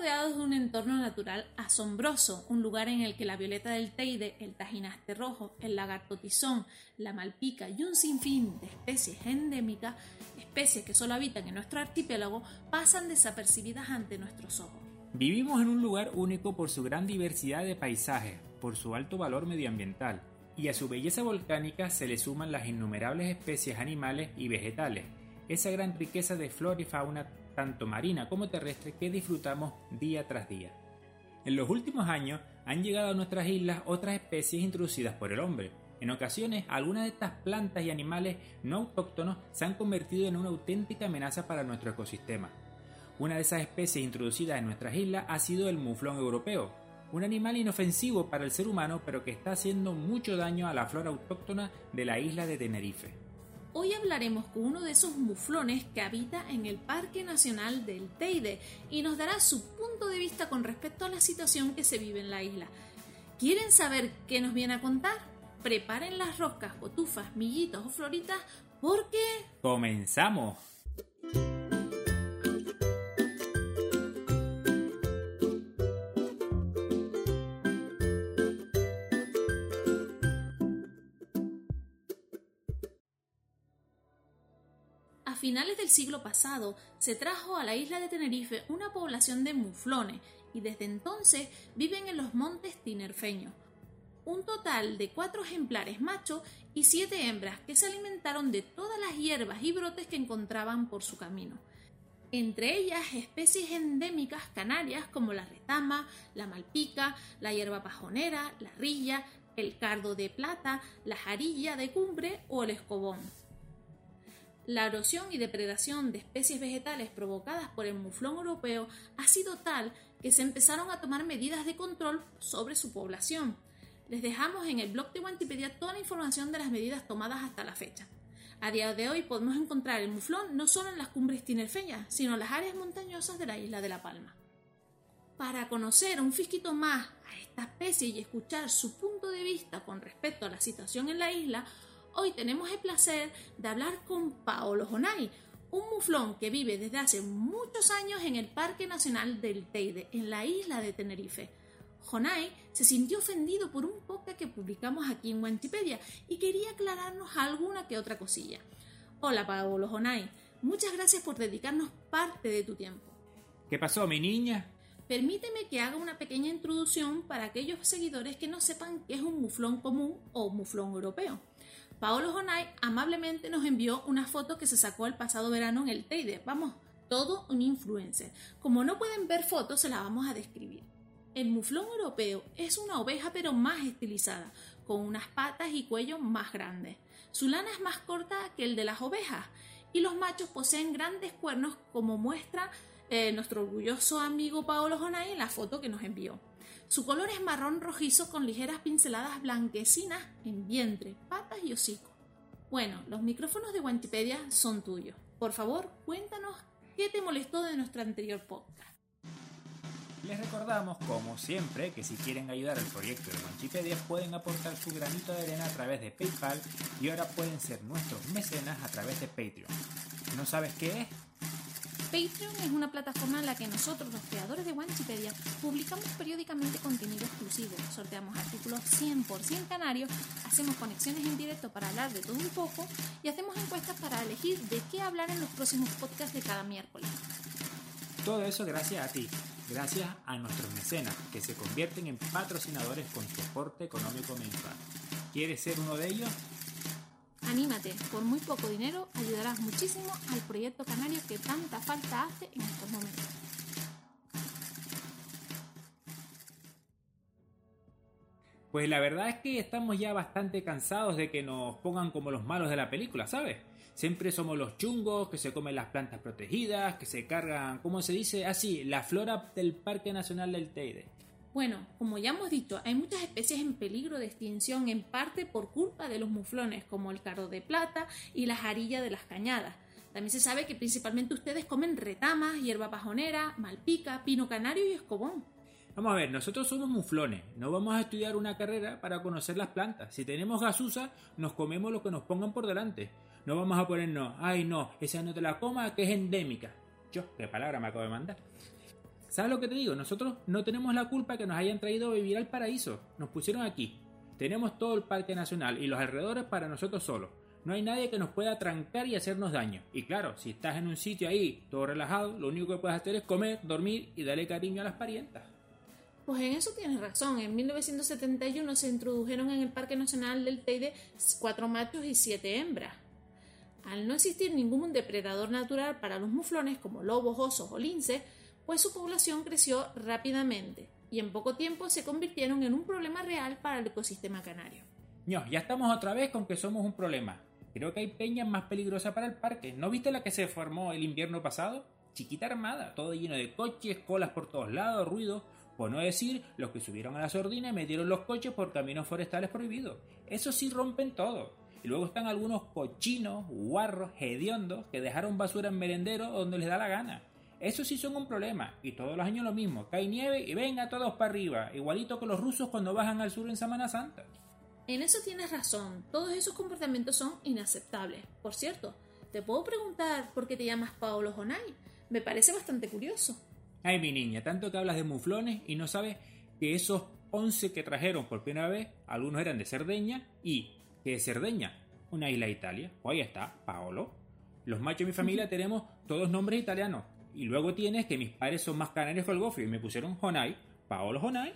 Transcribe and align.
rodeados 0.00 0.34
de 0.34 0.42
un 0.42 0.54
entorno 0.54 0.96
natural 0.96 1.44
asombroso, 1.58 2.46
un 2.48 2.62
lugar 2.62 2.88
en 2.88 3.02
el 3.02 3.16
que 3.16 3.26
la 3.26 3.36
violeta 3.36 3.72
del 3.72 3.92
Teide, 3.92 4.34
el 4.40 4.54
tajinaste 4.54 5.12
rojo, 5.12 5.54
el 5.60 5.76
lagarto 5.76 6.16
tizón, 6.16 6.64
la 6.96 7.12
malpica 7.12 7.68
y 7.68 7.82
un 7.84 7.94
sinfín 7.94 8.58
de 8.60 8.66
especies 8.68 9.18
endémicas, 9.26 9.94
especies 10.38 10.86
que 10.86 10.94
solo 10.94 11.12
habitan 11.12 11.46
en 11.46 11.54
nuestro 11.54 11.80
archipiélago, 11.80 12.42
pasan 12.70 13.08
desapercibidas 13.08 13.90
ante 13.90 14.16
nuestros 14.16 14.60
ojos. 14.60 14.80
Vivimos 15.12 15.60
en 15.60 15.68
un 15.68 15.82
lugar 15.82 16.12
único 16.14 16.56
por 16.56 16.70
su 16.70 16.82
gran 16.82 17.06
diversidad 17.06 17.62
de 17.62 17.76
paisajes, 17.76 18.38
por 18.58 18.76
su 18.76 18.94
alto 18.94 19.18
valor 19.18 19.44
medioambiental, 19.44 20.22
y 20.56 20.68
a 20.68 20.72
su 20.72 20.88
belleza 20.88 21.22
volcánica 21.22 21.90
se 21.90 22.08
le 22.08 22.16
suman 22.16 22.52
las 22.52 22.66
innumerables 22.66 23.28
especies 23.28 23.78
animales 23.78 24.30
y 24.38 24.48
vegetales, 24.48 25.04
esa 25.50 25.70
gran 25.70 25.98
riqueza 25.98 26.36
de 26.36 26.48
flora 26.48 26.80
y 26.80 26.86
fauna 26.86 27.26
tanto 27.60 27.86
marina 27.86 28.26
como 28.26 28.48
terrestre 28.48 28.94
que 28.98 29.10
disfrutamos 29.10 29.74
día 29.90 30.26
tras 30.26 30.48
día. 30.48 30.72
En 31.44 31.56
los 31.56 31.68
últimos 31.68 32.08
años 32.08 32.40
han 32.64 32.82
llegado 32.82 33.10
a 33.10 33.14
nuestras 33.14 33.46
islas 33.48 33.82
otras 33.84 34.14
especies 34.14 34.62
introducidas 34.62 35.12
por 35.16 35.30
el 35.30 35.40
hombre. 35.40 35.70
En 36.00 36.10
ocasiones, 36.10 36.64
algunas 36.68 37.02
de 37.02 37.10
estas 37.10 37.32
plantas 37.44 37.84
y 37.84 37.90
animales 37.90 38.38
no 38.62 38.78
autóctonos 38.78 39.36
se 39.52 39.66
han 39.66 39.74
convertido 39.74 40.26
en 40.26 40.36
una 40.36 40.48
auténtica 40.48 41.04
amenaza 41.04 41.46
para 41.46 41.62
nuestro 41.62 41.90
ecosistema. 41.90 42.48
Una 43.18 43.34
de 43.34 43.42
esas 43.42 43.60
especies 43.60 44.06
introducidas 44.06 44.58
en 44.58 44.64
nuestras 44.64 44.94
islas 44.94 45.26
ha 45.28 45.38
sido 45.38 45.68
el 45.68 45.76
muflón 45.76 46.16
europeo, 46.16 46.72
un 47.12 47.24
animal 47.24 47.58
inofensivo 47.58 48.30
para 48.30 48.44
el 48.44 48.52
ser 48.52 48.68
humano 48.68 49.02
pero 49.04 49.22
que 49.22 49.32
está 49.32 49.52
haciendo 49.52 49.92
mucho 49.92 50.38
daño 50.38 50.66
a 50.66 50.72
la 50.72 50.86
flora 50.86 51.10
autóctona 51.10 51.70
de 51.92 52.06
la 52.06 52.18
isla 52.18 52.46
de 52.46 52.56
Tenerife. 52.56 53.29
Hoy 53.72 53.92
hablaremos 53.92 54.46
con 54.46 54.64
uno 54.64 54.80
de 54.80 54.90
esos 54.90 55.16
muflones 55.16 55.84
que 55.94 56.00
habita 56.00 56.44
en 56.50 56.66
el 56.66 56.76
Parque 56.76 57.22
Nacional 57.22 57.86
del 57.86 58.08
Teide 58.18 58.60
y 58.90 59.02
nos 59.02 59.16
dará 59.16 59.38
su 59.38 59.64
punto 59.76 60.08
de 60.08 60.18
vista 60.18 60.48
con 60.48 60.64
respecto 60.64 61.04
a 61.04 61.08
la 61.08 61.20
situación 61.20 61.74
que 61.76 61.84
se 61.84 61.98
vive 61.98 62.18
en 62.18 62.30
la 62.30 62.42
isla. 62.42 62.66
¿Quieren 63.38 63.70
saber 63.70 64.10
qué 64.26 64.40
nos 64.40 64.54
viene 64.54 64.74
a 64.74 64.80
contar? 64.80 65.18
Preparen 65.62 66.18
las 66.18 66.38
roscas, 66.38 66.74
cotufas, 66.74 67.36
millitos 67.36 67.86
o 67.86 67.90
floritas 67.90 68.38
porque... 68.80 69.18
¡Comenzamos! 69.62 70.69
Finales 85.40 85.78
del 85.78 85.88
siglo 85.88 86.22
pasado 86.22 86.76
se 86.98 87.14
trajo 87.14 87.56
a 87.56 87.64
la 87.64 87.74
isla 87.74 87.98
de 87.98 88.08
Tenerife 88.08 88.62
una 88.68 88.92
población 88.92 89.42
de 89.42 89.54
muflones 89.54 90.20
y 90.52 90.60
desde 90.60 90.84
entonces 90.84 91.48
viven 91.74 92.08
en 92.08 92.18
los 92.18 92.34
montes 92.34 92.76
tinerfeños. 92.84 93.54
Un 94.26 94.44
total 94.44 94.98
de 94.98 95.08
cuatro 95.08 95.42
ejemplares 95.42 95.98
machos 96.02 96.42
y 96.74 96.84
siete 96.84 97.26
hembras 97.26 97.58
que 97.60 97.74
se 97.74 97.86
alimentaron 97.86 98.52
de 98.52 98.60
todas 98.60 99.00
las 99.00 99.16
hierbas 99.16 99.62
y 99.62 99.72
brotes 99.72 100.06
que 100.06 100.16
encontraban 100.16 100.90
por 100.90 101.02
su 101.02 101.16
camino. 101.16 101.56
Entre 102.32 102.76
ellas 102.76 103.14
especies 103.14 103.70
endémicas 103.70 104.42
canarias 104.54 105.08
como 105.08 105.32
la 105.32 105.46
retama, 105.46 106.06
la 106.34 106.46
malpica, 106.46 107.16
la 107.40 107.54
hierba 107.54 107.82
pajonera, 107.82 108.52
la 108.60 108.70
rilla, 108.72 109.24
el 109.56 109.78
cardo 109.78 110.14
de 110.14 110.28
plata, 110.28 110.82
la 111.06 111.16
jarilla 111.16 111.76
de 111.76 111.90
cumbre 111.90 112.40
o 112.48 112.62
el 112.62 112.70
escobón. 112.70 113.39
La 114.70 114.86
erosión 114.86 115.26
y 115.32 115.38
depredación 115.38 116.12
de 116.12 116.18
especies 116.18 116.60
vegetales 116.60 117.10
provocadas 117.10 117.70
por 117.70 117.86
el 117.86 117.94
muflón 117.94 118.36
europeo 118.36 118.86
ha 119.16 119.26
sido 119.26 119.58
tal 119.58 119.92
que 120.22 120.30
se 120.30 120.42
empezaron 120.42 120.92
a 120.92 121.00
tomar 121.00 121.24
medidas 121.24 121.66
de 121.66 121.74
control 121.74 122.24
sobre 122.38 122.76
su 122.76 122.92
población. 122.92 123.56
Les 124.08 124.22
dejamos 124.22 124.68
en 124.68 124.78
el 124.78 124.92
blog 124.92 125.12
de 125.12 125.18
Wikipedia 125.18 125.76
toda 125.80 125.94
la 125.94 125.98
información 125.98 126.52
de 126.52 126.60
las 126.60 126.70
medidas 126.70 127.08
tomadas 127.08 127.42
hasta 127.42 127.64
la 127.64 127.74
fecha. 127.74 128.06
A 128.60 128.70
día 128.70 128.94
de 128.94 129.08
hoy 129.08 129.22
podemos 129.22 129.56
encontrar 129.56 130.02
el 130.02 130.12
muflón 130.12 130.56
no 130.56 130.68
solo 130.68 130.90
en 130.90 130.98
las 130.98 131.08
cumbres 131.08 131.44
tinerfeñas, 131.44 132.06
sino 132.14 132.34
en 132.34 132.38
las 132.38 132.52
áreas 132.52 132.76
montañosas 132.76 133.40
de 133.40 133.46
la 133.46 133.58
isla 133.58 133.80
de 133.80 133.88
La 133.88 134.02
Palma. 134.02 134.36
Para 135.36 135.68
conocer 135.68 136.20
un 136.20 136.32
fisquito 136.32 136.74
más 136.74 137.08
a 137.08 137.40
esta 137.40 137.62
especie 137.62 138.06
y 138.06 138.20
escuchar 138.20 138.70
su 138.70 138.96
punto 139.00 139.32
de 139.32 139.42
vista 139.42 139.84
con 139.84 140.00
respecto 140.00 140.46
a 140.46 140.50
la 140.50 140.60
situación 140.60 141.08
en 141.08 141.18
la 141.18 141.32
isla, 141.32 141.66
Hoy 142.14 142.32
tenemos 142.32 142.70
el 142.70 142.78
placer 142.78 143.30
de 143.56 143.68
hablar 143.68 144.04
con 144.04 144.32
Paolo 144.32 144.84
Jonay, 144.86 145.30
un 145.70 145.88
muflón 145.90 146.34
que 146.38 146.50
vive 146.50 146.76
desde 146.76 146.98
hace 146.98 147.20
muchos 147.20 147.90
años 147.90 148.20
en 148.22 148.36
el 148.36 148.48
Parque 148.48 148.86
Nacional 148.86 149.40
del 149.40 149.66
Teide, 149.66 150.08
en 150.12 150.28
la 150.28 150.44
isla 150.44 150.80
de 150.80 150.92
Tenerife. 150.92 151.50
Jonay 152.06 152.52
se 152.72 152.84
sintió 152.84 153.18
ofendido 153.18 153.70
por 153.70 153.84
un 153.84 154.00
podcast 154.06 154.36
que 154.36 154.48
publicamos 154.48 155.08
aquí 155.08 155.30
en 155.30 155.42
Wikipedia 155.42 156.00
y 156.28 156.38
quería 156.38 156.70
aclararnos 156.70 157.36
alguna 157.36 157.86
que 157.86 157.98
otra 157.98 158.18
cosilla. 158.18 158.60
Hola 159.20 159.46
Paolo 159.46 159.86
Jonay, 159.86 160.28
muchas 160.62 160.92
gracias 160.92 161.22
por 161.22 161.36
dedicarnos 161.36 161.90
parte 162.10 162.48
de 162.48 162.64
tu 162.64 162.74
tiempo. 162.74 163.12
¿Qué 163.68 163.78
pasó, 163.78 164.06
mi 164.08 164.18
niña? 164.18 164.68
Permíteme 165.06 165.68
que 165.68 165.80
haga 165.80 165.96
una 165.96 166.18
pequeña 166.18 166.48
introducción 166.48 167.22
para 167.22 167.44
aquellos 167.44 167.86
seguidores 167.86 168.36
que 168.36 168.48
no 168.48 168.60
sepan 168.60 169.04
qué 169.06 169.14
es 169.14 169.20
un 169.20 169.40
muflón 169.40 169.80
común 169.80 170.18
o 170.32 170.50
muflón 170.50 170.92
europeo. 170.92 171.40
Paolo 172.00 172.32
Jonay 172.32 172.66
amablemente 172.80 173.50
nos 173.50 173.66
envió 173.66 174.02
una 174.06 174.26
foto 174.26 174.56
que 174.56 174.66
se 174.66 174.78
sacó 174.78 175.06
el 175.06 175.18
pasado 175.18 175.50
verano 175.50 175.82
en 175.82 175.90
el 175.90 176.06
Teide. 176.06 176.40
Vamos, 176.46 176.72
todo 177.10 177.44
un 177.50 177.60
influencer. 177.60 178.32
Como 178.58 178.84
no 178.84 178.96
pueden 178.96 179.28
ver 179.28 179.44
fotos, 179.44 179.82
se 179.82 179.90
la 179.90 180.02
vamos 180.02 180.26
a 180.26 180.32
describir. 180.32 180.82
El 181.34 181.50
muflón 181.50 181.86
europeo 181.88 182.42
es 182.56 182.78
una 182.78 182.98
oveja 182.98 183.34
pero 183.34 183.52
más 183.52 183.84
estilizada, 183.84 184.50
con 184.86 185.02
unas 185.02 185.28
patas 185.28 185.68
y 185.74 185.84
cuello 185.84 186.18
más 186.18 186.54
grandes. 186.54 186.96
Su 187.32 187.48
lana 187.48 187.70
es 187.70 187.80
más 187.80 187.98
corta 187.98 188.36
que 188.56 188.64
el 188.64 188.76
de 188.76 188.84
las 188.84 189.02
ovejas 189.02 189.44
y 189.92 190.00
los 190.00 190.16
machos 190.16 190.48
poseen 190.48 190.94
grandes 190.94 191.34
cuernos 191.34 191.76
como 191.92 192.16
muestra 192.16 192.70
eh, 193.10 193.30
nuestro 193.32 193.60
orgulloso 193.60 194.20
amigo 194.20 194.64
Paolo 194.64 194.98
Jonay 194.98 195.32
en 195.32 195.38
la 195.38 195.48
foto 195.48 195.82
que 195.82 195.90
nos 195.90 196.02
envió. 196.02 196.40
Su 196.90 197.06
color 197.06 197.30
es 197.30 197.40
marrón 197.40 197.80
rojizo 197.80 198.28
con 198.30 198.46
ligeras 198.46 198.80
pinceladas 198.80 199.40
blanquecinas 199.42 200.24
en 200.44 200.66
vientre, 200.66 201.14
patas 201.28 201.60
y 201.62 201.72
hocico. 201.72 202.10
Bueno, 202.68 203.00
los 203.06 203.22
micrófonos 203.22 203.72
de 203.72 203.78
Wikipedia 203.78 204.40
son 204.50 204.82
tuyos. 204.82 205.16
Por 205.38 205.52
favor, 205.52 205.88
cuéntanos 206.04 206.56
qué 206.96 207.08
te 207.08 207.22
molestó 207.22 207.62
de 207.62 207.76
nuestro 207.76 208.02
anterior 208.02 208.44
podcast. 208.44 208.90
Les 210.26 210.36
recordamos, 210.36 210.98
como 211.06 211.38
siempre, 211.38 211.92
que 211.92 212.02
si 212.02 212.16
quieren 212.16 212.50
ayudar 212.50 212.76
al 212.76 212.86
proyecto 212.86 213.30
de 213.30 213.36
Wikipedia 213.36 213.94
pueden 214.08 214.34
aportar 214.34 214.76
su 214.76 214.90
granito 214.90 215.32
de 215.32 215.42
arena 215.42 215.66
a 215.66 215.70
través 215.70 216.00
de 216.00 216.10
PayPal 216.10 216.60
y 217.00 217.08
ahora 217.08 217.28
pueden 217.28 217.60
ser 217.60 217.84
nuestros 217.84 218.26
mecenas 218.30 218.82
a 218.82 218.88
través 218.88 219.20
de 219.20 219.28
Patreon. 219.28 219.70
¿No 220.36 220.44
sabes 220.44 220.74
qué 220.74 221.02
es? 221.02 221.29
Patreon 222.10 222.56
es 222.64 222.72
una 222.72 222.90
plataforma 222.90 223.38
en 223.38 223.46
la 223.46 223.54
que 223.54 223.68
nosotros, 223.68 224.12
los 224.12 224.20
creadores 224.22 224.66
de 224.66 224.72
Wikipedia, 224.72 225.32
publicamos 225.62 226.04
periódicamente 226.18 226.78
contenido 226.78 227.24
exclusivo, 227.24 227.76
sorteamos 227.94 228.36
artículos 228.36 228.80
100% 228.80 229.68
canarios, 229.68 230.10
hacemos 230.44 230.74
conexiones 230.74 231.24
en 231.24 231.38
directo 231.38 231.70
para 231.70 231.88
hablar 231.88 232.12
de 232.12 232.18
todo 232.20 232.34
un 232.34 232.48
poco 232.48 232.84
y 233.22 233.28
hacemos 233.28 233.56
encuestas 233.56 233.96
para 234.00 234.20
elegir 234.22 234.58
de 234.58 234.82
qué 234.90 235.00
hablar 235.00 235.30
en 235.30 235.38
los 235.38 235.48
próximos 235.50 235.88
podcasts 236.00 236.34
de 236.34 236.40
cada 236.40 236.64
miércoles. 236.64 237.08
Todo 238.24 238.42
eso 238.44 238.64
gracias 238.64 239.08
a 239.08 239.12
ti, 239.12 239.28
gracias 239.68 240.08
a 240.26 240.36
nuestros 240.36 240.68
mecenas, 240.74 241.14
que 241.32 241.40
se 241.40 241.54
convierten 241.54 242.08
en 242.08 242.16
patrocinadores 242.16 243.06
con 243.14 243.24
soporte 243.28 243.84
económico 243.84 244.34
mensual. 244.36 244.74
¿Quieres 245.32 245.60
ser 245.60 245.78
uno 245.78 245.96
de 245.96 246.08
ellos? 246.08 246.30
Por 248.12 248.22
muy 248.22 248.38
poco 248.40 248.68
dinero 248.68 249.08
ayudarás 249.14 249.58
muchísimo 249.60 250.12
al 250.32 250.40
proyecto 250.40 250.84
canario 250.84 251.18
que 251.26 251.38
tanta 251.38 251.80
falta 251.80 252.24
hace 252.24 252.50
en 252.54 252.60
estos 252.60 252.90
momentos. 252.90 253.24
Pues 258.70 258.88
la 258.88 259.00
verdad 259.00 259.30
es 259.30 259.36
que 259.36 259.58
estamos 259.58 259.98
ya 259.98 260.12
bastante 260.12 260.62
cansados 260.62 261.16
de 261.16 261.30
que 261.30 261.42
nos 261.42 261.76
pongan 261.76 262.10
como 262.10 262.30
los 262.30 262.44
malos 262.44 262.68
de 262.68 262.76
la 262.76 262.90
película, 262.90 263.26
¿sabes? 263.26 263.56
Siempre 263.94 264.30
somos 264.30 264.58
los 264.58 264.76
chungos 264.76 265.28
que 265.28 265.38
se 265.38 265.52
comen 265.52 265.74
las 265.74 265.86
plantas 265.86 266.20
protegidas, 266.20 266.96
que 266.96 267.06
se 267.06 267.26
cargan, 267.26 267.78
¿cómo 267.78 268.02
se 268.02 268.12
dice? 268.12 268.46
Así, 268.46 268.84
la 268.84 269.02
flora 269.02 269.52
del 269.56 269.74
Parque 269.74 270.12
Nacional 270.12 270.52
del 270.52 270.70
Teide. 270.70 271.06
Bueno, 271.52 271.84
como 271.98 272.16
ya 272.16 272.30
hemos 272.30 272.48
dicho, 272.48 272.80
hay 272.84 272.94
muchas 272.94 273.22
especies 273.22 273.60
en 273.60 273.74
peligro 273.74 274.18
de 274.18 274.26
extinción 274.26 274.88
en 274.88 275.02
parte 275.02 275.46
por 275.46 275.72
culpa 275.72 276.08
de 276.08 276.20
los 276.20 276.30
muflones, 276.30 276.84
como 276.84 277.10
el 277.10 277.20
cardo 277.20 277.48
de 277.48 277.60
plata 277.60 278.06
y 278.34 278.46
la 278.46 278.54
jarilla 278.54 279.02
de 279.02 279.10
las 279.10 279.24
cañadas. 279.24 279.74
También 280.12 280.30
se 280.30 280.40
sabe 280.40 280.66
que 280.66 280.76
principalmente 280.76 281.34
ustedes 281.34 281.64
comen 281.64 281.96
retamas, 281.96 282.60
hierba 282.60 282.90
pajonera, 282.90 283.54
malpica, 283.58 284.22
pino 284.24 284.48
canario 284.48 284.86
y 284.86 284.92
escobón. 284.92 285.44
Vamos 285.96 286.12
a 286.12 286.16
ver, 286.16 286.30
nosotros 286.30 286.68
somos 286.68 286.88
muflones, 286.88 287.42
no 287.56 287.72
vamos 287.72 287.94
a 287.94 288.02
estudiar 288.02 288.36
una 288.36 288.56
carrera 288.56 289.00
para 289.00 289.20
conocer 289.20 289.56
las 289.56 289.68
plantas. 289.68 290.14
Si 290.14 290.24
tenemos 290.24 290.60
gasusa, 290.60 291.12
nos 291.36 291.52
comemos 291.54 291.90
lo 291.90 292.00
que 292.00 292.12
nos 292.12 292.22
pongan 292.22 292.52
por 292.52 292.66
delante. 292.66 293.10
No 293.44 293.56
vamos 293.56 293.76
a 293.76 293.88
ponernos, 293.88 294.34
ay 294.38 294.64
no, 294.64 294.92
esa 295.00 295.20
no 295.22 295.34
te 295.34 295.40
la 295.40 295.58
coma 295.58 295.94
que 295.96 296.04
es 296.04 296.10
endémica. 296.10 296.70
Yo, 297.10 297.34
qué 297.36 297.48
palabra 297.48 297.80
me 297.80 297.88
acabo 297.88 298.04
de 298.04 298.10
mandar. 298.10 298.36
¿Sabes 299.30 299.48
lo 299.48 299.60
que 299.60 299.68
te 299.68 299.76
digo? 299.76 299.94
Nosotros 299.94 300.34
no 300.48 300.64
tenemos 300.64 300.92
la 300.92 301.08
culpa 301.08 301.38
que 301.38 301.46
nos 301.46 301.56
hayan 301.56 301.78
traído 301.78 302.10
a 302.10 302.14
vivir 302.14 302.36
al 302.36 302.48
paraíso. 302.48 302.98
Nos 303.16 303.28
pusieron 303.28 303.62
aquí. 303.62 303.96
Tenemos 304.36 304.76
todo 304.76 304.94
el 304.94 305.04
parque 305.04 305.36
nacional 305.36 305.78
y 305.78 305.86
los 305.86 306.00
alrededores 306.00 306.44
para 306.44 306.66
nosotros 306.66 307.04
solos. 307.04 307.30
No 307.64 307.74
hay 307.74 307.82
nadie 307.82 308.10
que 308.10 308.18
nos 308.18 308.30
pueda 308.30 308.58
trancar 308.58 309.06
y 309.06 309.14
hacernos 309.14 309.52
daño. 309.52 309.82
Y 309.92 310.02
claro, 310.02 310.36
si 310.36 310.50
estás 310.50 310.76
en 310.78 310.88
un 310.88 310.96
sitio 310.96 311.28
ahí, 311.28 311.62
todo 311.70 311.86
relajado, 311.86 312.36
lo 312.40 312.48
único 312.48 312.72
que 312.72 312.78
puedes 312.78 313.00
hacer 313.00 313.14
es 313.14 313.22
comer, 313.22 313.60
dormir 313.62 314.08
y 314.16 314.24
darle 314.24 314.48
cariño 314.48 314.80
a 314.80 314.86
las 314.86 314.94
parientas. 314.94 315.44
Pues 316.26 316.40
en 316.42 316.54
eso 316.54 316.72
tienes 316.76 316.98
razón. 316.98 317.38
En 317.38 317.54
1971 317.54 318.74
se 318.74 318.88
introdujeron 318.88 319.50
en 319.50 319.60
el 319.60 319.68
Parque 319.68 319.94
Nacional 319.94 320.44
del 320.44 320.64
Teide 320.64 320.92
cuatro 321.38 321.68
machos 321.68 322.04
y 322.04 322.16
siete 322.16 322.56
hembras. 322.56 322.94
Al 323.84 324.08
no 324.08 324.14
existir 324.14 324.52
ningún 324.54 324.92
depredador 324.92 325.50
natural 325.50 326.00
para 326.00 326.18
los 326.18 326.30
muflones 326.30 326.78
como 326.78 327.04
lobos, 327.04 327.36
osos 327.38 327.70
o 327.70 327.78
linces, 327.78 328.22
pues 328.66 328.80
su 328.80 328.92
población 328.92 329.44
creció 329.44 329.86
rápidamente 329.94 330.88
y 331.10 331.18
en 331.18 331.32
poco 331.32 331.56
tiempo 331.56 331.90
se 331.90 332.04
convirtieron 332.04 332.62
en 332.62 332.74
un 332.74 332.84
problema 332.84 333.22
real 333.22 333.58
para 333.60 333.78
el 333.78 333.86
ecosistema 333.86 334.42
canario. 334.42 334.84
No, 335.26 335.46
ya 335.48 335.60
estamos 335.60 335.94
otra 335.94 336.14
vez 336.14 336.30
con 336.30 336.46
que 336.46 336.56
somos 336.56 336.84
un 336.84 336.92
problema. 336.92 337.40
Creo 337.72 337.92
que 337.94 338.00
hay 338.00 338.08
peñas 338.08 338.48
más 338.48 338.64
peligrosas 338.64 339.14
para 339.14 339.26
el 339.26 339.34
parque. 339.34 339.72
¿No 339.72 339.90
viste 339.90 340.10
la 340.10 340.22
que 340.22 340.30
se 340.30 340.48
formó 340.48 340.92
el 340.92 341.02
invierno 341.02 341.42
pasado? 341.42 341.84
Chiquita 342.14 342.46
armada, 342.46 342.94
todo 342.94 343.14
lleno 343.14 343.36
de 343.36 343.52
coches, 343.54 343.98
colas 343.98 344.30
por 344.30 344.48
todos 344.48 344.72
lados, 344.72 345.06
ruido. 345.06 345.44
Por 345.76 345.90
no 345.90 345.98
decir 345.98 346.44
los 346.56 346.70
que 346.70 346.80
subieron 346.80 347.16
a 347.16 347.20
la 347.20 347.28
sordina 347.28 347.70
y 347.70 347.72
metieron 347.72 348.08
los 348.08 348.20
coches 348.20 348.52
por 348.52 348.72
caminos 348.72 349.06
forestales 349.06 349.50
prohibidos. 349.50 349.98
Eso 350.26 350.52
sí 350.52 350.68
rompen 350.68 351.14
todo. 351.14 351.54
Y 351.82 351.88
luego 351.88 352.06
están 352.06 352.26
algunos 352.26 352.64
cochinos, 352.74 353.46
guarros, 353.48 354.10
hediondos, 354.18 354.84
que 354.92 355.00
dejaron 355.00 355.38
basura 355.38 355.68
en 355.68 355.78
merendero 355.78 356.30
donde 356.30 356.58
les 356.58 356.68
da 356.68 356.76
la 356.76 356.88
gana. 356.88 357.22
Eso 357.60 357.84
sí 357.84 357.98
son 357.98 358.16
un 358.16 358.26
problema. 358.26 358.74
Y 358.82 358.92
todos 358.92 359.16
los 359.16 359.26
años 359.26 359.44
lo 359.44 359.52
mismo. 359.52 359.86
Cae 359.90 360.08
nieve 360.08 360.40
y 360.40 360.54
venga 360.54 360.88
todos 360.88 361.14
para 361.14 361.30
arriba. 361.30 361.70
Igualito 361.74 362.18
que 362.18 362.26
los 362.26 362.40
rusos 362.40 362.70
cuando 362.70 362.94
bajan 362.94 363.20
al 363.20 363.30
sur 363.30 363.48
en 363.48 363.56
Semana 363.56 363.86
Santa. 363.86 364.24
En 364.86 365.02
eso 365.02 365.18
tienes 365.22 365.52
razón. 365.52 366.04
Todos 366.10 366.32
esos 366.32 366.54
comportamientos 366.54 367.16
son 367.16 367.34
inaceptables. 367.44 368.24
Por 368.42 368.54
cierto, 368.54 368.94
¿te 369.30 369.42
puedo 369.42 369.62
preguntar 369.62 370.32
por 370.32 370.48
qué 370.48 370.56
te 370.56 370.64
llamas 370.64 370.92
Paolo 370.92 371.32
Jonay? 371.32 371.60
Me 372.08 372.22
parece 372.22 372.52
bastante 372.52 372.88
curioso. 372.88 373.38
Ay, 373.82 374.00
mi 374.00 374.10
niña, 374.10 374.42
tanto 374.42 374.70
que 374.70 374.78
hablas 374.78 374.96
de 374.96 375.04
muflones 375.04 375.62
y 375.66 375.76
no 375.76 375.86
sabes 375.86 376.16
que 376.58 376.74
esos 376.74 377.04
11 377.30 377.72
que 377.72 377.82
trajeron 377.82 378.26
por 378.26 378.42
primera 378.42 378.68
vez, 378.68 378.88
algunos 379.06 379.40
eran 379.40 379.58
de 379.58 379.64
Cerdeña 379.64 380.26
y 380.42 380.76
que 381.04 381.14
es 381.14 381.24
Cerdeña, 381.24 381.78
una 382.10 382.30
isla 382.30 382.46
de 382.46 382.52
Italia. 382.52 382.90
Pues 383.02 383.14
ahí 383.14 383.20
está, 383.20 383.54
Paolo. 383.64 384.12
Los 384.64 384.80
machos 384.80 385.00
de 385.00 385.06
mi 385.06 385.12
familia 385.12 385.48
tenemos 385.48 385.84
todos 386.06 386.28
nombres 386.28 386.60
italianos. 386.60 387.04
Y 387.34 387.44
luego 387.44 387.74
tienes 387.74 388.06
que 388.06 388.18
mis 388.18 388.30
padres 388.30 388.62
son 388.62 388.78
más 388.78 388.90
canarios 388.90 389.24
que 389.24 389.32
el 389.32 389.38
gofio 389.38 389.64
y 389.64 389.68
me 389.68 389.78
pusieron 389.80 390.16
Jonay, 390.16 390.56
Paolo 390.88 391.20
Jonay. 391.20 391.52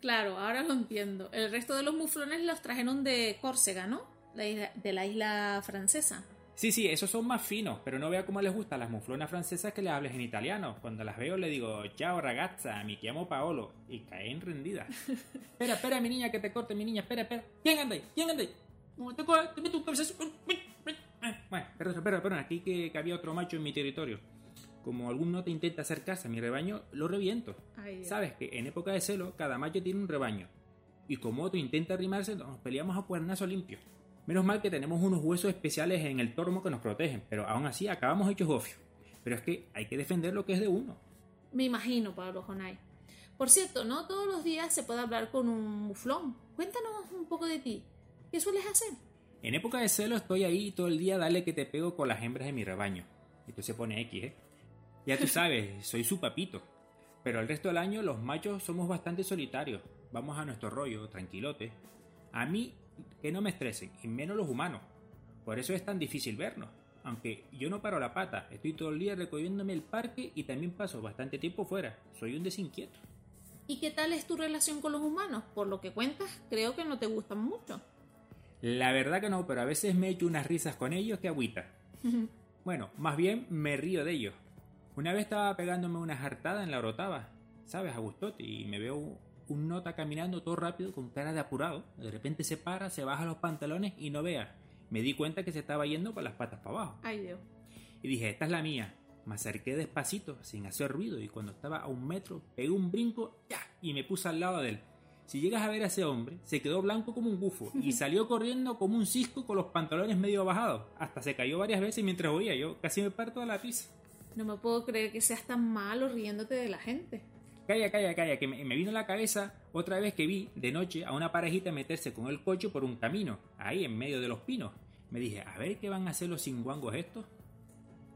Claro, 0.00 0.38
ahora 0.38 0.62
lo 0.62 0.74
entiendo. 0.74 1.30
El 1.32 1.50
resto 1.50 1.74
de 1.74 1.82
los 1.82 1.94
muflones 1.94 2.42
los 2.42 2.60
trajeron 2.60 3.04
de 3.04 3.38
Córcega, 3.40 3.86
¿no? 3.86 4.02
de 4.34 4.92
la 4.92 5.06
isla 5.06 5.62
francesa. 5.64 6.24
Sí, 6.56 6.70
sí, 6.70 6.86
esos 6.86 7.10
son 7.10 7.26
más 7.26 7.42
finos, 7.42 7.80
pero 7.84 7.98
no 7.98 8.08
vea 8.10 8.24
cómo 8.24 8.40
les 8.40 8.54
gustan 8.54 8.78
las 8.78 8.88
muflonas 8.88 9.28
francesas 9.28 9.72
que 9.72 9.82
les 9.82 9.92
hables 9.92 10.14
en 10.14 10.20
italiano. 10.20 10.76
Cuando 10.80 11.02
las 11.02 11.16
veo 11.16 11.36
le 11.36 11.48
digo, 11.48 11.84
chao 11.96 12.20
ragazza, 12.20 12.82
mi 12.84 12.96
llamo 13.02 13.28
Paolo, 13.28 13.72
y 13.88 14.00
caen 14.00 14.40
rendidas. 14.40 14.86
espera, 15.08 15.74
espera, 15.74 16.00
mi 16.00 16.08
niña, 16.08 16.30
que 16.30 16.38
te 16.38 16.52
corte, 16.52 16.76
mi 16.76 16.84
niña, 16.84 17.02
espera, 17.02 17.22
espera. 17.22 17.44
¿Quién 17.62 17.80
anda 17.80 17.96
ahí? 17.96 18.04
¿Quién 18.14 18.30
anda 18.30 18.42
ahí? 18.42 18.54
Te, 19.16 19.24
te 19.24 19.60
meto 19.60 19.78
un 19.78 19.82
cabezazo. 19.82 20.14
Bueno, 21.92 22.22
perdón, 22.22 22.38
aquí 22.38 22.60
que, 22.60 22.90
había 22.96 23.14
otro 23.14 23.34
macho 23.34 23.56
en 23.56 23.62
mi 23.62 23.72
territorio. 23.72 24.20
Como 24.82 25.08
algún 25.08 25.32
no 25.32 25.42
te 25.42 25.50
intenta 25.50 25.82
acercarse 25.82 26.28
a 26.28 26.30
mi 26.30 26.40
rebaño, 26.40 26.82
lo 26.92 27.08
reviento. 27.08 27.54
Sabes 28.02 28.32
que 28.34 28.50
en 28.52 28.66
época 28.66 28.92
de 28.92 29.00
celo, 29.00 29.34
cada 29.36 29.58
macho 29.58 29.82
tiene 29.82 30.00
un 30.00 30.08
rebaño. 30.08 30.48
Y 31.08 31.16
como 31.16 31.42
otro 31.42 31.58
intenta 31.58 31.94
arrimarse, 31.94 32.36
nos 32.36 32.58
peleamos 32.58 32.96
a 32.96 33.02
cuernazo 33.02 33.46
limpio. 33.46 33.78
Menos 34.26 34.44
mal 34.44 34.62
que 34.62 34.70
tenemos 34.70 35.02
unos 35.02 35.22
huesos 35.22 35.50
especiales 35.50 36.04
en 36.04 36.20
el 36.20 36.34
tormo 36.34 36.62
que 36.62 36.70
nos 36.70 36.80
protegen, 36.80 37.24
pero 37.28 37.46
aún 37.46 37.66
así 37.66 37.88
acabamos 37.88 38.30
hechos 38.30 38.48
gofios. 38.48 38.78
Pero 39.22 39.36
es 39.36 39.42
que 39.42 39.68
hay 39.74 39.86
que 39.86 39.96
defender 39.96 40.32
lo 40.32 40.44
que 40.44 40.54
es 40.54 40.60
de 40.60 40.68
uno. 40.68 40.96
Me 41.52 41.64
imagino, 41.64 42.14
Pablo 42.14 42.42
Jonay. 42.42 42.78
Por 43.36 43.50
cierto, 43.50 43.84
no 43.84 44.06
todos 44.06 44.26
los 44.26 44.44
días 44.44 44.72
se 44.72 44.82
puede 44.82 45.00
hablar 45.00 45.30
con 45.30 45.48
un 45.48 45.88
muflón. 45.88 46.36
Cuéntanos 46.56 47.10
un 47.12 47.26
poco 47.26 47.46
de 47.46 47.58
ti. 47.58 47.82
¿Qué 48.30 48.40
sueles 48.40 48.66
hacer? 48.66 48.90
En 49.44 49.54
época 49.54 49.78
de 49.78 49.90
celo 49.90 50.16
estoy 50.16 50.42
ahí 50.42 50.70
todo 50.70 50.86
el 50.86 50.96
día, 50.96 51.18
dale 51.18 51.44
que 51.44 51.52
te 51.52 51.66
pego 51.66 51.94
con 51.94 52.08
las 52.08 52.22
hembras 52.22 52.46
de 52.46 52.54
mi 52.54 52.64
rebaño. 52.64 53.04
Esto 53.46 53.60
se 53.60 53.74
pone 53.74 54.00
X, 54.00 54.24
¿eh? 54.24 54.34
Ya 55.04 55.18
tú 55.18 55.26
sabes, 55.28 55.86
soy 55.86 56.02
su 56.02 56.18
papito. 56.18 56.62
Pero 57.22 57.40
el 57.40 57.48
resto 57.48 57.68
del 57.68 57.76
año 57.76 58.00
los 58.00 58.18
machos 58.22 58.62
somos 58.62 58.88
bastante 58.88 59.22
solitarios. 59.22 59.82
Vamos 60.12 60.38
a 60.38 60.46
nuestro 60.46 60.70
rollo, 60.70 61.10
tranquilote. 61.10 61.72
A 62.32 62.46
mí 62.46 62.72
que 63.20 63.30
no 63.30 63.42
me 63.42 63.50
estresen, 63.50 63.92
y 64.02 64.08
menos 64.08 64.34
los 64.34 64.48
humanos. 64.48 64.80
Por 65.44 65.58
eso 65.58 65.74
es 65.74 65.84
tan 65.84 65.98
difícil 65.98 66.38
vernos. 66.38 66.70
Aunque 67.02 67.44
yo 67.52 67.68
no 67.68 67.82
paro 67.82 68.00
la 68.00 68.14
pata, 68.14 68.48
estoy 68.50 68.72
todo 68.72 68.88
el 68.88 68.98
día 68.98 69.14
recorriéndome 69.14 69.74
el 69.74 69.82
parque 69.82 70.32
y 70.34 70.44
también 70.44 70.70
paso 70.70 71.02
bastante 71.02 71.36
tiempo 71.36 71.66
fuera. 71.66 71.98
Soy 72.18 72.34
un 72.34 72.44
desinquieto. 72.44 72.98
¿Y 73.66 73.78
qué 73.78 73.90
tal 73.90 74.14
es 74.14 74.26
tu 74.26 74.36
relación 74.36 74.80
con 74.80 74.92
los 74.92 75.02
humanos? 75.02 75.44
Por 75.54 75.66
lo 75.66 75.82
que 75.82 75.92
cuentas, 75.92 76.30
creo 76.48 76.74
que 76.74 76.86
no 76.86 76.98
te 76.98 77.04
gustan 77.04 77.40
mucho. 77.44 77.82
La 78.64 78.92
verdad 78.92 79.20
que 79.20 79.28
no, 79.28 79.46
pero 79.46 79.60
a 79.60 79.66
veces 79.66 79.94
me 79.94 80.08
echo 80.08 80.26
unas 80.26 80.46
risas 80.46 80.74
con 80.74 80.94
ellos 80.94 81.18
que 81.18 81.28
agüita. 81.28 81.66
bueno, 82.64 82.88
más 82.96 83.14
bien 83.14 83.46
me 83.50 83.76
río 83.76 84.06
de 84.06 84.12
ellos. 84.12 84.34
Una 84.96 85.12
vez 85.12 85.24
estaba 85.24 85.54
pegándome 85.54 85.98
una 85.98 86.16
jartada 86.16 86.64
en 86.64 86.70
la 86.70 86.78
orotava, 86.78 87.28
¿sabes? 87.66 87.94
A 87.94 87.98
gustote, 87.98 88.42
y 88.42 88.64
me 88.64 88.78
veo 88.78 89.18
un 89.48 89.68
nota 89.68 89.94
caminando 89.94 90.42
todo 90.42 90.56
rápido 90.56 90.94
con 90.94 91.10
cara 91.10 91.34
de 91.34 91.40
apurado. 91.40 91.84
De 91.98 92.10
repente 92.10 92.42
se 92.42 92.56
para, 92.56 92.88
se 92.88 93.04
baja 93.04 93.26
los 93.26 93.36
pantalones 93.36 93.92
y 93.98 94.08
no 94.08 94.22
vea. 94.22 94.56
Me 94.88 95.02
di 95.02 95.12
cuenta 95.12 95.44
que 95.44 95.52
se 95.52 95.58
estaba 95.58 95.84
yendo 95.84 96.14
con 96.14 96.24
las 96.24 96.32
patas 96.32 96.60
para 96.60 96.76
abajo. 96.76 97.00
Ay 97.02 97.20
Dios. 97.20 97.40
Y 98.02 98.08
dije, 98.08 98.30
esta 98.30 98.46
es 98.46 98.50
la 98.50 98.62
mía. 98.62 98.94
Me 99.26 99.34
acerqué 99.34 99.76
despacito, 99.76 100.42
sin 100.42 100.64
hacer 100.64 100.90
ruido, 100.90 101.20
y 101.20 101.28
cuando 101.28 101.52
estaba 101.52 101.80
a 101.80 101.86
un 101.86 102.08
metro, 102.08 102.40
pegué 102.56 102.70
un 102.70 102.90
brinco 102.90 103.44
¡ya! 103.46 103.60
y 103.82 103.92
me 103.92 104.04
puse 104.04 104.30
al 104.30 104.40
lado 104.40 104.62
de 104.62 104.70
él. 104.70 104.80
Si 105.26 105.40
llegas 105.40 105.62
a 105.62 105.68
ver 105.68 105.82
a 105.82 105.86
ese 105.86 106.04
hombre, 106.04 106.38
se 106.44 106.60
quedó 106.60 106.82
blanco 106.82 107.14
como 107.14 107.30
un 107.30 107.40
bufo 107.40 107.72
y 107.74 107.92
salió 107.92 108.28
corriendo 108.28 108.78
como 108.78 108.96
un 108.96 109.06
cisco 109.06 109.46
con 109.46 109.56
los 109.56 109.66
pantalones 109.66 110.16
medio 110.16 110.44
bajados. 110.44 110.82
Hasta 110.98 111.22
se 111.22 111.34
cayó 111.34 111.58
varias 111.58 111.80
veces 111.80 112.04
mientras 112.04 112.32
oía. 112.32 112.54
Yo 112.54 112.80
casi 112.80 113.02
me 113.02 113.10
parto 113.10 113.40
a 113.40 113.46
la 113.46 113.60
pizza. 113.60 113.88
No 114.36 114.44
me 114.44 114.56
puedo 114.56 114.84
creer 114.84 115.12
que 115.12 115.20
seas 115.20 115.42
tan 115.44 115.72
malo 115.72 116.08
riéndote 116.08 116.54
de 116.54 116.68
la 116.68 116.78
gente. 116.78 117.22
Calla, 117.66 117.90
calla, 117.90 118.14
calla, 118.14 118.38
que 118.38 118.46
me, 118.46 118.62
vino 118.76 118.90
a 118.90 118.92
la 118.92 119.06
cabeza 119.06 119.54
otra 119.72 119.98
vez 119.98 120.12
que 120.12 120.26
vi 120.26 120.50
de 120.54 120.70
noche 120.70 121.06
a 121.06 121.12
una 121.12 121.32
parejita 121.32 121.72
meterse 121.72 122.12
con 122.12 122.26
el 122.26 122.42
coche 122.42 122.68
por 122.68 122.84
un 122.84 122.96
camino, 122.96 123.38
ahí 123.56 123.84
en 123.86 123.96
medio 123.96 124.20
de 124.20 124.28
los 124.28 124.40
pinos. 124.40 124.72
Me 125.10 125.18
dije, 125.18 125.40
a 125.40 125.56
ver 125.58 125.78
qué 125.78 125.88
van 125.88 126.06
a 126.06 126.10
hacer 126.10 126.28
los 126.28 126.42
cinguangos 126.42 126.94
estos. 126.94 127.24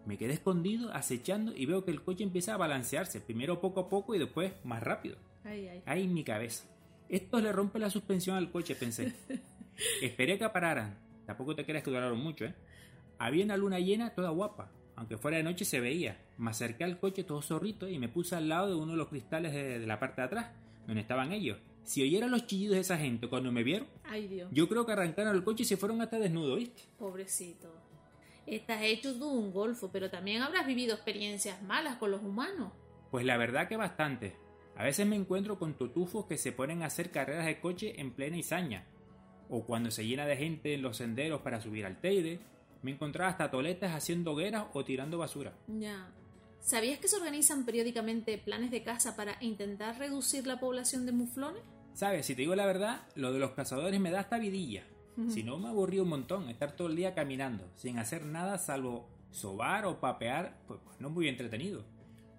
Me 0.05 0.19
quedé 0.19 0.35
escondido, 0.35 0.93
acechando 0.93 1.57
y 1.57 1.65
veo 1.65 1.85
que 1.85 1.91
el 1.93 2.03
coche 2.03 2.25
empieza 2.25 2.55
a 2.55 2.57
balancearse, 2.59 3.21
primero 3.21 3.61
poco 3.61 3.81
a 3.81 3.89
poco 3.89 4.15
y 4.15 4.19
después 4.19 4.53
más 4.65 4.83
rápido. 4.83 5.17
Ay, 5.45 5.69
ay. 5.69 5.83
Ahí 5.87 6.05
en 6.05 6.13
mi 6.13 6.25
cabeza. 6.25 6.65
Esto 7.09 7.41
le 7.41 7.53
rompe 7.53 7.79
la 7.79 7.91
suspensión 7.91 8.37
al 8.37 8.51
coche, 8.51 8.75
pensé. 8.75 9.13
Esperé 10.03 10.39
que 10.39 10.49
pararan. 10.49 10.99
Tampoco 11.27 11.55
te 11.55 11.65
creas 11.65 11.85
que 11.85 11.91
duraron 11.91 12.19
mucho, 12.19 12.45
¿eh? 12.45 12.55
Había 13.19 13.45
una 13.45 13.57
luna 13.57 13.79
llena 13.79 14.11
toda 14.11 14.31
guapa. 14.31 14.71
Aunque 14.97 15.17
fuera 15.17 15.37
de 15.37 15.43
noche 15.43 15.65
se 15.65 15.81
veía. 15.81 16.19
Me 16.39 16.51
acerqué 16.51 16.85
al 16.85 16.99
coche 16.99 17.25
todo 17.25 17.41
zorrito 17.41 17.89
y 17.89 17.99
me 17.99 18.09
puse 18.09 18.35
al 18.35 18.49
lado 18.49 18.69
de 18.69 18.75
uno 18.75 18.93
de 18.93 18.99
los 18.99 19.09
cristales 19.09 19.53
de, 19.53 19.79
la 19.87 20.01
parte 20.01 20.21
de 20.21 20.27
atrás, 20.27 20.51
donde 20.87 21.03
estaban 21.03 21.33
ellos. 21.33 21.59
Si 21.85 22.03
oyeran 22.03 22.31
los 22.31 22.47
chillidos 22.47 22.75
de 22.75 22.81
esa 22.81 22.99
gente 22.99 23.29
cuando 23.29 23.53
me 23.53 23.63
vieron, 23.63 23.87
Ay, 24.05 24.27
Dios. 24.27 24.49
yo 24.53 24.69
creo 24.69 24.85
que 24.85 24.93
arrancaron 24.93 25.35
el 25.35 25.45
coche 25.45 25.63
y 25.63 25.67
se 25.67 25.77
fueron 25.77 26.03
hasta 26.03 26.19
desnudos, 26.19 26.59
¿viste? 26.59 26.83
Pobrecito. 26.99 27.73
Estás 28.47 28.83
hecho 28.83 29.17
tú 29.19 29.29
un 29.29 29.53
golfo, 29.53 29.91
pero 29.93 30.11
también 30.11 30.43
habrás 30.43 30.67
vivido 30.67 30.95
experiencias 30.95 31.63
malas 31.63 31.97
con 31.97 32.11
los 32.11 32.23
humanos. 32.23 32.73
Pues 33.11 33.25
la 33.25 33.37
verdad 33.37 33.69
que 33.69 33.77
bastante. 33.77 34.37
A 34.79 34.85
veces 34.85 35.09
me 35.09 35.17
encuentro 35.17 35.59
con 35.59 35.75
totufos 35.75 36.27
que 36.27 36.39
se 36.39 36.53
ponen 36.53 36.85
a 36.85 36.87
hacer 36.87 37.11
carreras 37.11 37.47
de 37.47 37.59
coche 37.59 38.01
en 38.01 38.13
plena 38.13 38.37
izaña, 38.37 38.85
o 39.49 39.65
cuando 39.65 39.91
se 39.91 40.07
llena 40.07 40.25
de 40.25 40.37
gente 40.37 40.73
en 40.73 40.83
los 40.83 40.99
senderos 40.99 41.41
para 41.41 41.61
subir 41.61 41.85
al 41.85 42.01
Teide, 42.01 42.39
me 42.83 42.93
encontraba 42.93 43.29
hasta 43.29 43.51
toletas 43.51 43.93
haciendo 43.93 44.33
hogueras 44.33 44.67
o 44.75 44.85
tirando 44.85 45.19
basura. 45.19 45.53
Ya. 45.67 46.13
¿Sabías 46.61 47.01
que 47.01 47.09
se 47.09 47.17
organizan 47.17 47.65
periódicamente 47.65 48.39
planes 48.39 48.71
de 48.71 48.85
caza 48.85 49.17
para 49.17 49.37
intentar 49.41 49.99
reducir 49.99 50.47
la 50.47 50.61
población 50.61 51.07
de 51.07 51.13
muflones? 51.13 51.63
Sabes, 51.95 52.27
si 52.27 52.37
te 52.37 52.43
digo 52.43 52.55
la 52.55 52.67
verdad, 52.67 53.01
lo 53.17 53.33
de 53.33 53.41
los 53.41 53.51
cazadores 53.51 53.99
me 53.99 54.13
da 54.13 54.21
hasta 54.21 54.39
vidilla. 54.39 54.85
Si 55.29 55.43
no, 55.43 55.59
me 55.59 55.71
aburrí 55.71 55.99
un 55.99 56.09
montón 56.09 56.49
estar 56.49 56.77
todo 56.77 56.87
el 56.87 56.95
día 56.95 57.13
caminando, 57.13 57.69
sin 57.75 57.99
hacer 57.99 58.25
nada 58.25 58.57
salvo 58.59 59.09
sobar 59.33 59.85
o 59.87 59.99
papear, 59.99 60.61
pues, 60.69 60.79
pues 60.85 61.01
no 61.01 61.11
muy 61.11 61.27
entretenido. 61.27 61.83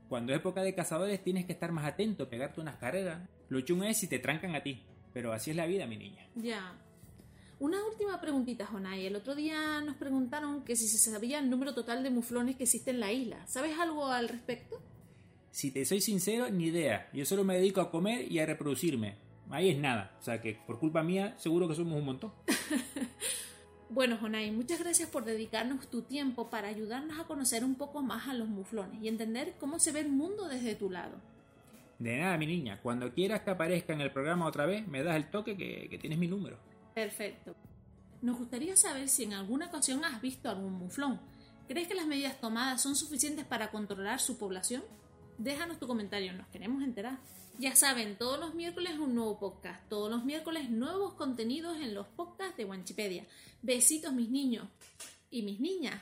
Cuando 0.09 0.33
es 0.33 0.39
época 0.39 0.63
de 0.63 0.73
cazadores 0.73 1.23
tienes 1.23 1.45
que 1.45 1.53
estar 1.53 1.71
más 1.71 1.85
atento, 1.85 2.27
pegarte 2.27 2.59
unas 2.59 2.77
carreras. 2.77 3.29
Lo 3.47 3.61
chungo 3.61 3.83
es 3.83 3.97
si 3.97 4.07
te 4.07 4.17
trancan 4.17 4.55
a 4.55 4.63
ti. 4.63 4.81
Pero 5.13 5.31
así 5.33 5.51
es 5.51 5.55
la 5.55 5.67
vida, 5.67 5.85
mi 5.85 5.97
niña. 5.97 6.27
Ya. 6.35 6.75
Una 7.59 7.77
última 7.85 8.19
preguntita, 8.19 8.65
Jonay. 8.65 9.05
El 9.05 9.15
otro 9.15 9.35
día 9.35 9.81
nos 9.81 9.97
preguntaron 9.97 10.63
que 10.63 10.75
si 10.75 10.87
se 10.87 10.97
sabía 11.11 11.39
el 11.39 11.49
número 11.49 11.75
total 11.75 12.03
de 12.03 12.09
muflones 12.09 12.55
que 12.55 12.63
existe 12.63 12.89
en 12.89 12.99
la 12.99 13.11
isla. 13.11 13.45
¿Sabes 13.47 13.77
algo 13.77 14.07
al 14.07 14.29
respecto? 14.29 14.81
Si 15.51 15.71
te 15.71 15.85
soy 15.85 16.01
sincero, 16.01 16.49
ni 16.49 16.65
idea. 16.65 17.09
Yo 17.13 17.25
solo 17.25 17.43
me 17.43 17.55
dedico 17.55 17.81
a 17.81 17.91
comer 17.91 18.31
y 18.31 18.39
a 18.39 18.45
reproducirme. 18.45 19.15
Ahí 19.51 19.69
es 19.69 19.77
nada. 19.77 20.15
O 20.19 20.23
sea 20.23 20.41
que 20.41 20.55
por 20.65 20.79
culpa 20.79 21.03
mía 21.03 21.35
seguro 21.37 21.67
que 21.67 21.75
somos 21.75 21.99
un 21.99 22.05
montón. 22.05 22.31
bueno, 23.89 24.17
Jonay, 24.17 24.51
muchas 24.51 24.79
gracias 24.79 25.10
por 25.10 25.25
dedicarnos 25.25 25.89
tu 25.89 26.03
tiempo 26.03 26.50
para 26.50 26.67
ayudarnos 26.67 27.19
a 27.19 27.24
conocer 27.24 27.63
un 27.63 27.75
poco 27.75 28.01
más 28.01 28.27
a 28.27 28.34
los 28.34 28.48
muflones 28.48 29.01
y 29.01 29.08
entender 29.08 29.55
cómo 29.60 29.79
se 29.79 29.91
ve 29.91 30.01
el 30.01 30.10
mundo 30.10 30.48
desde 30.48 30.75
tu 30.75 30.89
lado. 30.89 31.17
De 31.98 32.17
nada, 32.17 32.38
mi 32.38 32.46
niña. 32.46 32.79
Cuando 32.81 33.13
quieras 33.13 33.41
que 33.41 33.50
aparezca 33.50 33.93
en 33.93 34.01
el 34.01 34.12
programa 34.12 34.46
otra 34.46 34.65
vez, 34.65 34.88
me 34.88 35.03
das 35.03 35.15
el 35.15 35.29
toque 35.29 35.58
que, 35.58 35.88
que 35.89 35.98
tienes 35.98 36.19
mi 36.19 36.27
número. 36.27 36.58
Perfecto. 36.93 37.55
Nos 38.22 38.38
gustaría 38.38 38.75
saber 38.75 39.10
si 39.10 39.24
en 39.24 39.34
alguna 39.34 39.67
ocasión 39.67 40.05
has 40.05 40.22
visto 40.22 40.50
algún 40.50 40.74
muflón. 40.74 41.19
¿Crees 41.67 41.88
que 41.88 41.96
las 41.96 42.08
medidas 42.08 42.39
tomadas 42.39 42.81
son 42.81 42.96
suficientes 42.96 43.46
para 43.46 43.72
controlar 43.72 44.19
su 44.19 44.38
población? 44.38 44.84
Déjanos 45.38 45.79
tu 45.79 45.88
comentario, 45.88 46.34
nos 46.34 46.48
queremos 46.48 46.84
enterar. 46.84 47.17
Ya 47.59 47.75
saben, 47.75 48.17
todos 48.17 48.39
los 48.39 48.55
miércoles 48.55 48.97
un 48.99 49.15
nuevo 49.15 49.37
podcast, 49.37 49.83
todos 49.89 50.09
los 50.09 50.23
miércoles 50.23 50.69
nuevos 50.69 51.15
contenidos 51.15 51.75
en 51.81 51.93
los 51.93 52.07
podcasts 52.07 52.55
de 52.55 52.63
Wanchipedia. 52.63 53.27
Besitos 53.61 54.13
mis 54.13 54.29
niños 54.29 54.65
y 55.29 55.41
mis 55.41 55.59
niñas. 55.59 56.01